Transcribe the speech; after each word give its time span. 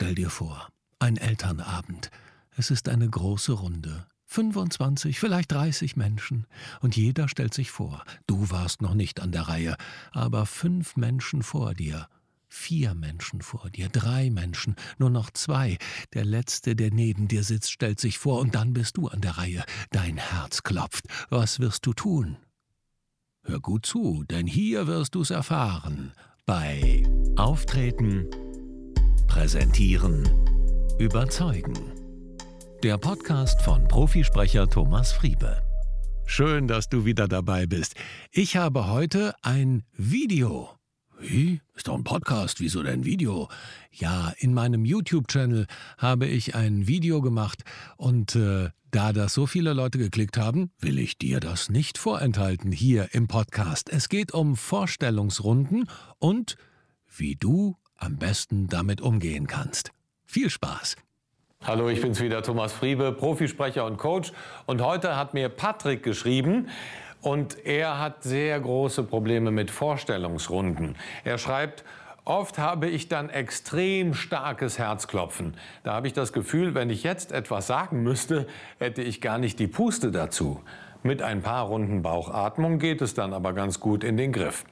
Stell 0.00 0.14
dir 0.14 0.30
vor, 0.30 0.68
ein 1.00 1.16
Elternabend. 1.16 2.12
Es 2.56 2.70
ist 2.70 2.88
eine 2.88 3.10
große 3.10 3.50
Runde. 3.50 4.06
25, 4.26 5.18
vielleicht 5.18 5.50
30 5.50 5.96
Menschen. 5.96 6.46
Und 6.80 6.96
jeder 6.96 7.28
stellt 7.28 7.52
sich 7.52 7.72
vor. 7.72 8.04
Du 8.28 8.48
warst 8.48 8.80
noch 8.80 8.94
nicht 8.94 9.20
an 9.20 9.32
der 9.32 9.48
Reihe, 9.48 9.76
aber 10.12 10.46
fünf 10.46 10.94
Menschen 10.94 11.42
vor 11.42 11.74
dir. 11.74 12.06
Vier 12.46 12.94
Menschen 12.94 13.42
vor 13.42 13.70
dir, 13.70 13.88
drei 13.88 14.30
Menschen, 14.30 14.76
nur 14.98 15.10
noch 15.10 15.30
zwei. 15.32 15.78
Der 16.14 16.24
letzte, 16.24 16.76
der 16.76 16.92
neben 16.92 17.26
dir 17.26 17.42
sitzt, 17.42 17.72
stellt 17.72 17.98
sich 17.98 18.18
vor, 18.18 18.38
und 18.38 18.54
dann 18.54 18.74
bist 18.74 18.98
du 18.98 19.08
an 19.08 19.20
der 19.20 19.36
Reihe. 19.36 19.64
Dein 19.90 20.16
Herz 20.16 20.62
klopft. 20.62 21.06
Was 21.28 21.58
wirst 21.58 21.84
du 21.86 21.92
tun? 21.92 22.36
Hör 23.42 23.58
gut 23.58 23.84
zu, 23.84 24.22
denn 24.30 24.46
hier 24.46 24.86
wirst 24.86 25.16
du's 25.16 25.30
erfahren. 25.30 26.12
Bei 26.46 27.02
Auftreten, 27.36 28.28
Präsentieren, 29.38 30.28
Überzeugen. 30.98 31.72
Der 32.82 32.98
Podcast 32.98 33.62
von 33.62 33.86
Profisprecher 33.86 34.68
Thomas 34.68 35.12
Friebe. 35.12 35.62
Schön, 36.26 36.66
dass 36.66 36.88
du 36.88 37.04
wieder 37.04 37.28
dabei 37.28 37.66
bist. 37.66 37.94
Ich 38.32 38.56
habe 38.56 38.88
heute 38.88 39.36
ein 39.42 39.84
Video 39.96 40.70
wie? 41.20 41.60
Ist 41.74 41.86
doch 41.86 41.94
ein 41.94 42.02
Podcast, 42.02 42.58
wieso 42.60 42.82
denn 42.82 43.04
Video? 43.04 43.48
Ja, 43.92 44.32
in 44.38 44.54
meinem 44.54 44.84
YouTube-Channel 44.84 45.66
habe 45.98 46.26
ich 46.26 46.56
ein 46.56 46.88
Video 46.88 47.20
gemacht 47.20 47.62
und 47.96 48.34
äh, 48.34 48.70
da 48.90 49.12
das 49.12 49.34
so 49.34 49.46
viele 49.46 49.72
Leute 49.72 49.98
geklickt 49.98 50.36
haben, 50.36 50.72
will 50.80 50.98
ich 50.98 51.16
dir 51.16 51.38
das 51.38 51.70
nicht 51.70 51.96
vorenthalten 51.96 52.72
hier 52.72 53.14
im 53.14 53.28
Podcast. 53.28 53.88
Es 53.88 54.08
geht 54.08 54.32
um 54.32 54.56
Vorstellungsrunden 54.56 55.88
und 56.18 56.56
wie 57.16 57.36
du 57.36 57.76
am 57.98 58.16
besten 58.16 58.66
damit 58.68 59.00
umgehen 59.00 59.46
kannst. 59.46 59.92
Viel 60.26 60.50
Spaß! 60.50 60.96
Hallo, 61.64 61.88
ich 61.88 62.00
bin's 62.00 62.20
wieder, 62.20 62.42
Thomas 62.42 62.72
Friebe, 62.72 63.12
Profisprecher 63.12 63.84
und 63.84 63.98
Coach. 63.98 64.32
Und 64.66 64.80
heute 64.80 65.16
hat 65.16 65.34
mir 65.34 65.48
Patrick 65.48 66.02
geschrieben, 66.02 66.68
und 67.20 67.66
er 67.66 67.98
hat 67.98 68.22
sehr 68.22 68.60
große 68.60 69.02
Probleme 69.02 69.50
mit 69.50 69.70
Vorstellungsrunden. 69.70 70.96
Er 71.24 71.38
schreibt, 71.38 71.84
Oft 72.24 72.58
habe 72.58 72.88
ich 72.88 73.08
dann 73.08 73.30
extrem 73.30 74.12
starkes 74.12 74.78
Herzklopfen. 74.78 75.54
Da 75.82 75.94
habe 75.94 76.08
ich 76.08 76.12
das 76.12 76.34
Gefühl, 76.34 76.74
wenn 76.74 76.90
ich 76.90 77.02
jetzt 77.02 77.32
etwas 77.32 77.66
sagen 77.66 78.02
müsste, 78.02 78.46
hätte 78.78 79.00
ich 79.00 79.22
gar 79.22 79.38
nicht 79.38 79.58
die 79.58 79.66
Puste 79.66 80.10
dazu. 80.10 80.60
Mit 81.04 81.22
ein 81.22 81.42
paar 81.42 81.66
Runden 81.66 82.02
Bauchatmung 82.02 82.80
geht 82.80 83.00
es 83.02 83.14
dann 83.14 83.32
aber 83.32 83.52
ganz 83.52 83.78
gut 83.78 84.02
in 84.02 84.16
den 84.16 84.32
Griff. 84.32 84.64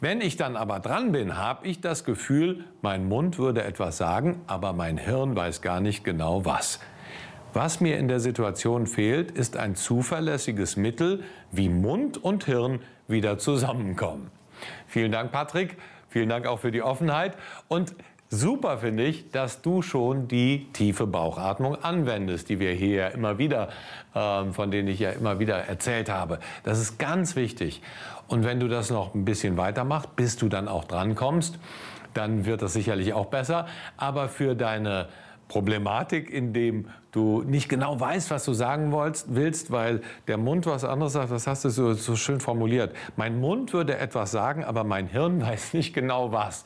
Wenn 0.00 0.22
ich 0.22 0.36
dann 0.36 0.56
aber 0.56 0.80
dran 0.80 1.12
bin, 1.12 1.36
habe 1.36 1.66
ich 1.66 1.82
das 1.82 2.04
Gefühl, 2.04 2.64
mein 2.80 3.06
Mund 3.06 3.38
würde 3.38 3.64
etwas 3.64 3.98
sagen, 3.98 4.40
aber 4.46 4.72
mein 4.72 4.96
Hirn 4.96 5.36
weiß 5.36 5.60
gar 5.60 5.80
nicht 5.80 6.02
genau 6.02 6.46
was. 6.46 6.80
Was 7.52 7.80
mir 7.80 7.98
in 7.98 8.08
der 8.08 8.18
Situation 8.18 8.86
fehlt, 8.86 9.30
ist 9.30 9.58
ein 9.58 9.76
zuverlässiges 9.76 10.76
Mittel, 10.76 11.22
wie 11.52 11.68
Mund 11.68 12.16
und 12.16 12.44
Hirn 12.46 12.80
wieder 13.06 13.36
zusammenkommen. 13.36 14.30
Vielen 14.86 15.12
Dank, 15.12 15.32
Patrick. 15.32 15.76
Vielen 16.08 16.30
Dank 16.30 16.46
auch 16.46 16.60
für 16.60 16.72
die 16.72 16.82
Offenheit. 16.82 17.36
Und 17.68 17.94
super 18.30 18.78
finde 18.78 19.04
ich, 19.04 19.30
dass 19.30 19.62
du 19.62 19.82
schon 19.82 20.28
die 20.28 20.66
tiefe 20.72 21.06
Bauchatmung 21.06 21.82
anwendest, 21.82 22.48
die 22.48 22.58
wir 22.58 22.72
hier 22.72 23.12
immer 23.12 23.38
wieder, 23.38 23.68
äh, 24.14 24.44
von 24.52 24.70
denen 24.70 24.88
ich 24.88 24.98
ja 24.98 25.10
immer 25.10 25.38
wieder 25.38 25.56
erzählt 25.56 26.10
habe. 26.10 26.38
Das 26.62 26.80
ist 26.80 26.98
ganz 26.98 27.36
wichtig. 27.36 27.82
Und 28.26 28.44
wenn 28.44 28.60
du 28.60 28.68
das 28.68 28.90
noch 28.90 29.14
ein 29.14 29.24
bisschen 29.24 29.56
weitermachst, 29.56 30.16
bis 30.16 30.36
du 30.36 30.48
dann 30.48 30.68
auch 30.68 30.84
drankommst, 30.84 31.58
dann 32.14 32.46
wird 32.46 32.62
das 32.62 32.72
sicherlich 32.72 33.12
auch 33.12 33.26
besser. 33.26 33.66
Aber 33.96 34.28
für 34.28 34.54
deine 34.54 35.08
Problematik, 35.48 36.30
in 36.30 36.52
dem 36.52 36.88
du 37.12 37.42
nicht 37.42 37.68
genau 37.68 38.00
weißt, 38.00 38.30
was 38.30 38.44
du 38.44 38.54
sagen 38.54 38.92
willst, 38.92 39.70
weil 39.70 40.00
der 40.26 40.36
Mund 40.36 40.66
was 40.66 40.84
anderes 40.84 41.12
sagt. 41.12 41.30
Das 41.30 41.46
hast 41.46 41.64
du 41.64 41.68
so, 41.68 41.92
so 41.92 42.16
schön 42.16 42.40
formuliert. 42.40 42.94
Mein 43.16 43.40
Mund 43.40 43.72
würde 43.72 43.98
etwas 43.98 44.30
sagen, 44.30 44.64
aber 44.64 44.84
mein 44.84 45.06
Hirn 45.06 45.40
weiß 45.46 45.74
nicht 45.74 45.94
genau 45.94 46.32
was. 46.32 46.64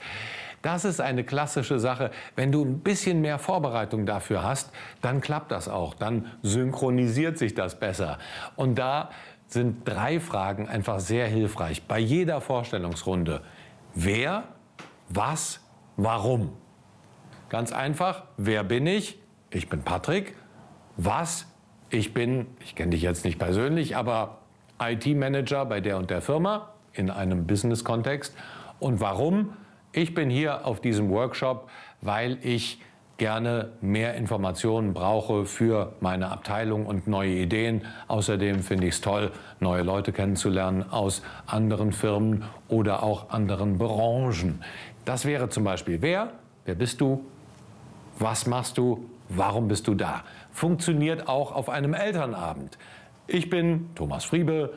Das 0.63 0.85
ist 0.85 1.01
eine 1.01 1.25
klassische 1.25 1.79
Sache. 1.79 2.11
Wenn 2.37 2.53
du 2.53 2.65
ein 2.65 2.81
bisschen 2.81 3.21
mehr 3.21 3.39
Vorbereitung 3.39 4.07
dafür 4.07 4.43
hast, 4.43 4.71
dann 5.03 5.21
klappt 5.21 5.53
das 5.53 5.69
auch. 5.69 5.95
Dann 5.95 6.27
synchronisiert 6.43 7.39
sich 7.39 7.55
das 7.55 7.79
besser. 7.79 8.19
Und 8.57 8.77
da 8.77 9.11
sind 9.47 9.89
drei 9.89 10.21
Fragen 10.21 10.69
einfach 10.69 11.01
sehr 11.01 11.27
hilfreich. 11.27 11.85
Bei 11.85 11.99
jeder 11.99 12.41
Vorstellungsrunde. 12.41 13.43
Wer, 13.95 14.45
was, 15.09 15.61
warum? 15.97 16.53
Ganz 17.49 17.73
einfach, 17.73 18.25
wer 18.37 18.63
bin 18.63 18.87
ich? 18.87 19.19
Ich 19.51 19.69
bin 19.69 19.83
Patrick. 19.83 20.37
Was? 20.97 21.47
Ich 21.91 22.13
bin, 22.13 22.47
ich 22.61 22.75
kenne 22.75 22.91
dich 22.91 23.01
jetzt 23.01 23.25
nicht 23.25 23.39
persönlich, 23.39 23.97
aber 23.97 24.39
IT-Manager 24.81 25.65
bei 25.65 25.81
der 25.81 25.97
und 25.97 26.11
der 26.11 26.21
Firma 26.21 26.75
in 26.93 27.11
einem 27.11 27.47
Business-Kontext. 27.47 28.37
Und 28.79 29.01
warum? 29.01 29.55
Ich 29.93 30.15
bin 30.15 30.31
hier 30.31 30.67
auf 30.67 30.81
diesem 30.81 31.09
Workshop, 31.11 31.69
weil 32.03 32.39
ich 32.43 32.81
gerne 33.19 33.73
mehr 33.81 34.15
Informationen 34.15 34.95
brauche 34.95 35.45
für 35.45 35.93
meine 36.01 36.31
Abteilung 36.31 36.87
und 36.87 37.09
neue 37.09 37.33
Ideen. 37.33 37.83
Außerdem 38.07 38.61
finde 38.61 38.87
ich 38.87 38.95
es 38.95 39.01
toll, 39.01 39.33
neue 39.61 39.83
Leute 39.83 40.13
kennenzulernen 40.13 40.85
aus 40.91 41.23
anderen 41.47 41.93
Firmen 41.93 42.45
oder 42.69 43.03
auch 43.03 43.31
anderen 43.31 43.77
Branchen. 43.77 44.63
Das 45.05 45.25
wäre 45.25 45.49
zum 45.49 45.65
Beispiel 45.65 46.01
wer, 46.01 46.33
wer 46.65 46.75
bist 46.77 47.01
du, 47.01 47.25
was 48.19 48.47
machst 48.47 48.79
du? 48.79 49.05
Warum 49.29 49.69
bist 49.69 49.87
du 49.87 49.95
da? 49.95 50.23
Funktioniert 50.53 51.29
auch 51.29 51.55
auf 51.55 51.69
einem 51.69 51.93
Elternabend. 51.95 52.79
Ich 53.27 53.51
bin 53.51 53.91
Thomas 53.95 54.25
Friebe, 54.25 54.73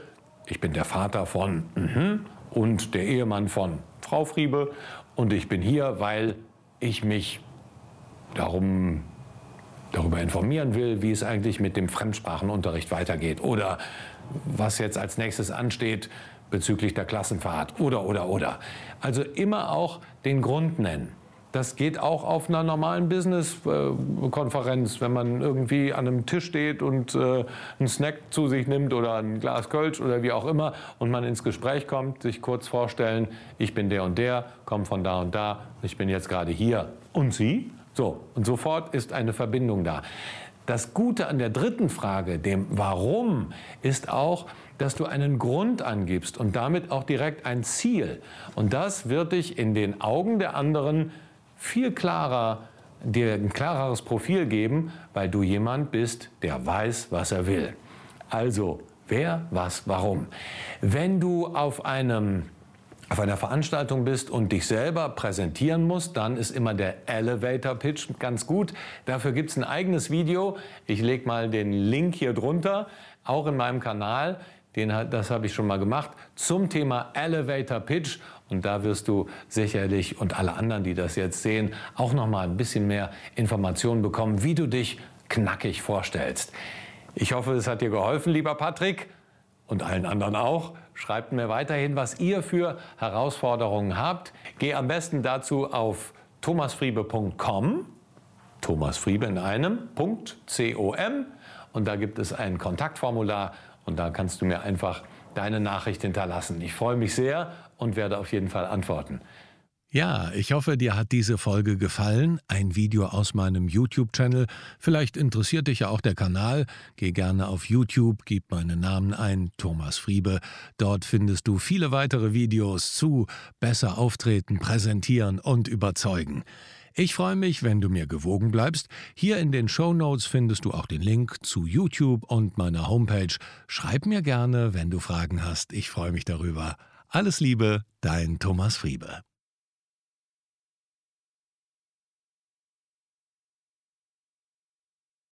ich 0.45 0.59
bin 0.59 0.73
der 0.73 0.83
Vater 0.83 1.25
von 1.25 1.63
mhm, 1.75 2.25
und 2.51 2.94
der 2.94 3.06
Ehemann 3.06 3.47
von 3.47 3.79
Frau 4.01 4.25
Friebe 4.25 4.72
und 5.16 5.34
ich 5.34 5.47
bin 5.47 5.62
hier, 5.62 6.00
weil 6.00 6.35
ich 6.79 7.03
mich 7.03 7.39
darum, 8.35 9.03
darüber 9.91 10.22
informieren 10.22 10.75
will, 10.75 11.01
wie 11.01 11.12
es 11.12 11.23
eigentlich 11.23 11.59
mit 11.59 11.75
dem 11.75 11.89
Fremdsprachenunterricht 11.89 12.91
weitergeht 12.91 13.41
oder 13.41 13.78
was 14.45 14.78
jetzt 14.78 14.97
als 14.97 15.17
nächstes 15.17 15.51
ansteht 15.51 16.09
bezüglich 16.50 16.94
der 16.94 17.06
Klassenfahrt 17.06 17.79
oder 17.79 18.03
oder 18.06 18.28
oder. 18.28 18.59
Also 19.00 19.23
immer 19.23 19.72
auch 19.72 20.00
den 20.25 20.41
Grund 20.41 20.79
nennen. 20.79 21.13
Das 21.51 21.75
geht 21.75 22.00
auch 22.00 22.23
auf 22.23 22.47
einer 22.47 22.63
normalen 22.63 23.09
Business-Konferenz, 23.09 25.01
wenn 25.01 25.12
man 25.12 25.41
irgendwie 25.41 25.94
an 25.94 26.07
einem 26.07 26.25
Tisch 26.25 26.45
steht 26.45 26.81
und 26.81 27.13
äh, 27.13 27.44
einen 27.78 27.89
Snack 27.89 28.16
zu 28.29 28.47
sich 28.47 28.67
nimmt 28.67 28.94
oder 28.94 29.16
ein 29.16 29.39
Glas 29.41 29.69
Kölsch 29.69 30.00
oder 30.00 30.23
wie 30.23 30.31
auch 30.31 30.45
immer 30.45 30.73
und 30.97 31.12
man 31.12 31.25
ins 31.25 31.44
Gespräch 31.44 31.88
kommt, 31.88 32.22
sich 32.22 32.41
kurz 32.41 32.69
vorstellen, 32.69 33.28
ich 33.57 33.73
bin 33.73 33.89
der 33.89 34.03
und 34.03 34.17
der, 34.17 34.45
komme 34.66 34.85
von 34.85 35.03
da 35.03 35.19
und 35.19 35.35
da, 35.35 35.63
ich 35.81 35.97
bin 35.97 36.07
jetzt 36.07 36.29
gerade 36.29 36.51
hier. 36.51 36.94
Und 37.12 37.34
Sie? 37.34 37.69
So, 37.94 38.22
und 38.35 38.45
sofort 38.45 38.95
ist 38.95 39.12
eine 39.12 39.33
Verbindung 39.33 39.83
da. 39.83 40.03
Das 40.66 40.94
Gute 40.94 41.28
an 41.28 41.38
der 41.38 41.50
dritten 41.50 41.89
Frage, 41.89 42.39
dem 42.39 42.68
Warum, 42.69 43.51
ist 43.81 44.07
auch, 44.07 44.45
dass 44.78 44.95
du 44.95 45.06
einen 45.06 45.38
Grund 45.38 45.81
angibst 45.81 46.38
und 46.38 46.56
damit 46.56 46.91
auch 46.91 47.03
direkt 47.03 47.45
ein 47.45 47.63
Ziel. 47.63 48.22
Und 48.56 48.72
das 48.72 49.09
wird 49.09 49.33
dich 49.33 49.57
in 49.57 49.73
den 49.73 50.00
Augen 50.00 50.39
der 50.39 50.56
anderen 50.56 51.12
viel 51.61 51.91
klarer, 51.91 52.63
dir 53.03 53.35
ein 53.35 53.53
klareres 53.53 54.01
Profil 54.01 54.47
geben, 54.47 54.91
weil 55.13 55.29
du 55.29 55.44
jemand 55.44 55.91
bist, 55.91 56.29
der 56.41 56.66
weiß, 56.66 57.11
was 57.11 57.31
er 57.31 57.45
will. 57.45 57.75
Also, 58.31 58.81
wer, 59.07 59.45
was, 59.51 59.88
warum. 59.88 60.25
Wenn 60.81 61.19
du 61.19 61.47
auf 61.47 61.85
einem 61.85 62.50
auf 63.09 63.19
einer 63.19 63.35
Veranstaltung 63.35 64.05
bist 64.05 64.29
und 64.29 64.53
dich 64.53 64.66
selber 64.66 65.09
präsentieren 65.09 65.85
musst, 65.85 66.16
dann 66.16 66.38
ist 66.38 66.50
immer 66.50 66.73
der 66.73 67.09
Elevator 67.09 67.75
Pitch 67.75 68.07
ganz 68.19 68.47
gut. 68.47 68.73
Dafür 69.03 69.33
gibt 69.33 69.50
es 69.50 69.57
ein 69.57 69.65
eigenes 69.65 70.09
Video. 70.09 70.56
Ich 70.88 71.01
lege 71.01 71.27
mal 71.27 71.50
den 71.50 71.74
Link 71.74 72.15
hier 72.15 72.31
drunter, 72.31 72.88
auch 73.25 73.47
in 73.47 73.57
meinem 73.57 73.81
Kanal. 73.81 74.39
Den, 74.75 74.89
das 75.09 75.29
habe 75.29 75.47
ich 75.47 75.53
schon 75.53 75.68
mal 75.68 75.79
gemacht 75.79 76.12
zum 76.35 76.69
Thema 76.69 77.12
Elevator 77.13 77.79
Pitch. 77.81 78.19
Und 78.50 78.63
da 78.65 78.83
wirst 78.83 79.07
du 79.07 79.29
sicherlich 79.47 80.19
und 80.19 80.38
alle 80.38 80.53
anderen, 80.53 80.83
die 80.83 80.94
das 80.94 81.15
jetzt 81.15 81.41
sehen, 81.41 81.73
auch 81.95 82.13
noch 82.13 82.27
mal 82.27 82.47
ein 82.47 82.57
bisschen 82.57 82.88
mehr 82.88 83.12
Informationen 83.35 84.01
bekommen, 84.01 84.44
wie 84.44 84.56
du 84.56 84.68
dich 84.68 84.97
knackig 85.29 85.81
vorstellst. 85.81 86.53
Ich 87.15 87.33
hoffe, 87.33 87.53
es 87.53 87.68
hat 87.68 87.81
dir 87.81 87.89
geholfen, 87.89 88.31
lieber 88.31 88.56
Patrick 88.56 89.09
und 89.68 89.83
allen 89.83 90.06
anderen 90.06 90.35
auch. 90.35 90.74
Schreibt 90.94 91.31
mir 91.31 91.50
weiterhin, 91.50 91.95
was 91.95 92.19
ihr 92.19 92.44
für 92.44 92.77
Herausforderungen 92.97 93.97
habt. 93.97 94.33
Geh 94.59 94.74
am 94.74 94.88
besten 94.88 95.24
dazu 95.24 95.71
auf 95.71 96.13
thomasfriebe.com, 96.41 97.85
Thomas 98.62 98.97
Friebe 98.97 99.25
in 99.25 99.38
einem, 99.38 99.89
.com 99.95 100.19
und 101.74 101.88
da 101.88 101.95
gibt 101.95 102.19
es 102.19 102.33
ein 102.33 102.57
Kontaktformular 102.57 103.53
und 103.91 103.97
da 103.97 104.09
kannst 104.09 104.41
du 104.41 104.45
mir 104.45 104.61
einfach 104.61 105.03
deine 105.35 105.59
Nachricht 105.59 106.01
hinterlassen. 106.01 106.61
Ich 106.61 106.73
freue 106.73 106.95
mich 106.95 107.13
sehr 107.13 107.51
und 107.77 107.97
werde 107.97 108.17
auf 108.17 108.31
jeden 108.31 108.47
Fall 108.47 108.65
antworten. 108.65 109.19
Ja, 109.93 110.31
ich 110.33 110.53
hoffe, 110.53 110.77
dir 110.77 110.95
hat 110.95 111.11
diese 111.11 111.38
Folge 111.38 111.75
gefallen. 111.75 112.39
Ein 112.47 112.77
Video 112.77 113.07
aus 113.07 113.33
meinem 113.33 113.67
YouTube-Channel. 113.67 114.45
Vielleicht 114.79 115.17
interessiert 115.17 115.67
dich 115.67 115.79
ja 115.79 115.89
auch 115.89 115.99
der 115.99 116.15
Kanal. 116.15 116.65
Geh 116.95 117.11
gerne 117.11 117.47
auf 117.47 117.65
YouTube, 117.65 118.23
gib 118.23 118.49
meinen 118.49 118.79
Namen 118.79 119.13
ein, 119.13 119.51
Thomas 119.57 119.97
Friebe. 119.97 120.39
Dort 120.77 121.03
findest 121.03 121.49
du 121.49 121.57
viele 121.57 121.91
weitere 121.91 122.31
Videos 122.31 122.93
zu 122.93 123.27
besser 123.59 123.97
auftreten, 123.97 124.59
präsentieren 124.59 125.39
und 125.39 125.67
überzeugen. 125.67 126.45
Ich 126.93 127.15
freue 127.15 127.38
mich, 127.38 127.63
wenn 127.63 127.79
du 127.79 127.89
mir 127.89 128.05
gewogen 128.05 128.51
bleibst. 128.51 128.88
Hier 129.15 129.38
in 129.38 129.51
den 129.51 129.69
Show 129.69 129.93
Notes 129.93 130.25
findest 130.25 130.65
du 130.65 130.71
auch 130.71 130.85
den 130.85 131.01
Link 131.01 131.38
zu 131.41 131.65
YouTube 131.65 132.23
und 132.29 132.57
meiner 132.57 132.89
Homepage. 132.89 133.33
Schreib 133.67 134.05
mir 134.05 134.21
gerne, 134.21 134.73
wenn 134.73 134.89
du 134.89 134.99
Fragen 134.99 135.45
hast. 135.45 135.71
Ich 135.71 135.89
freue 135.89 136.11
mich 136.11 136.25
darüber. 136.25 136.75
Alles 137.07 137.39
Liebe, 137.39 137.85
dein 138.01 138.39
Thomas 138.39 138.75
Friebe. 138.75 139.21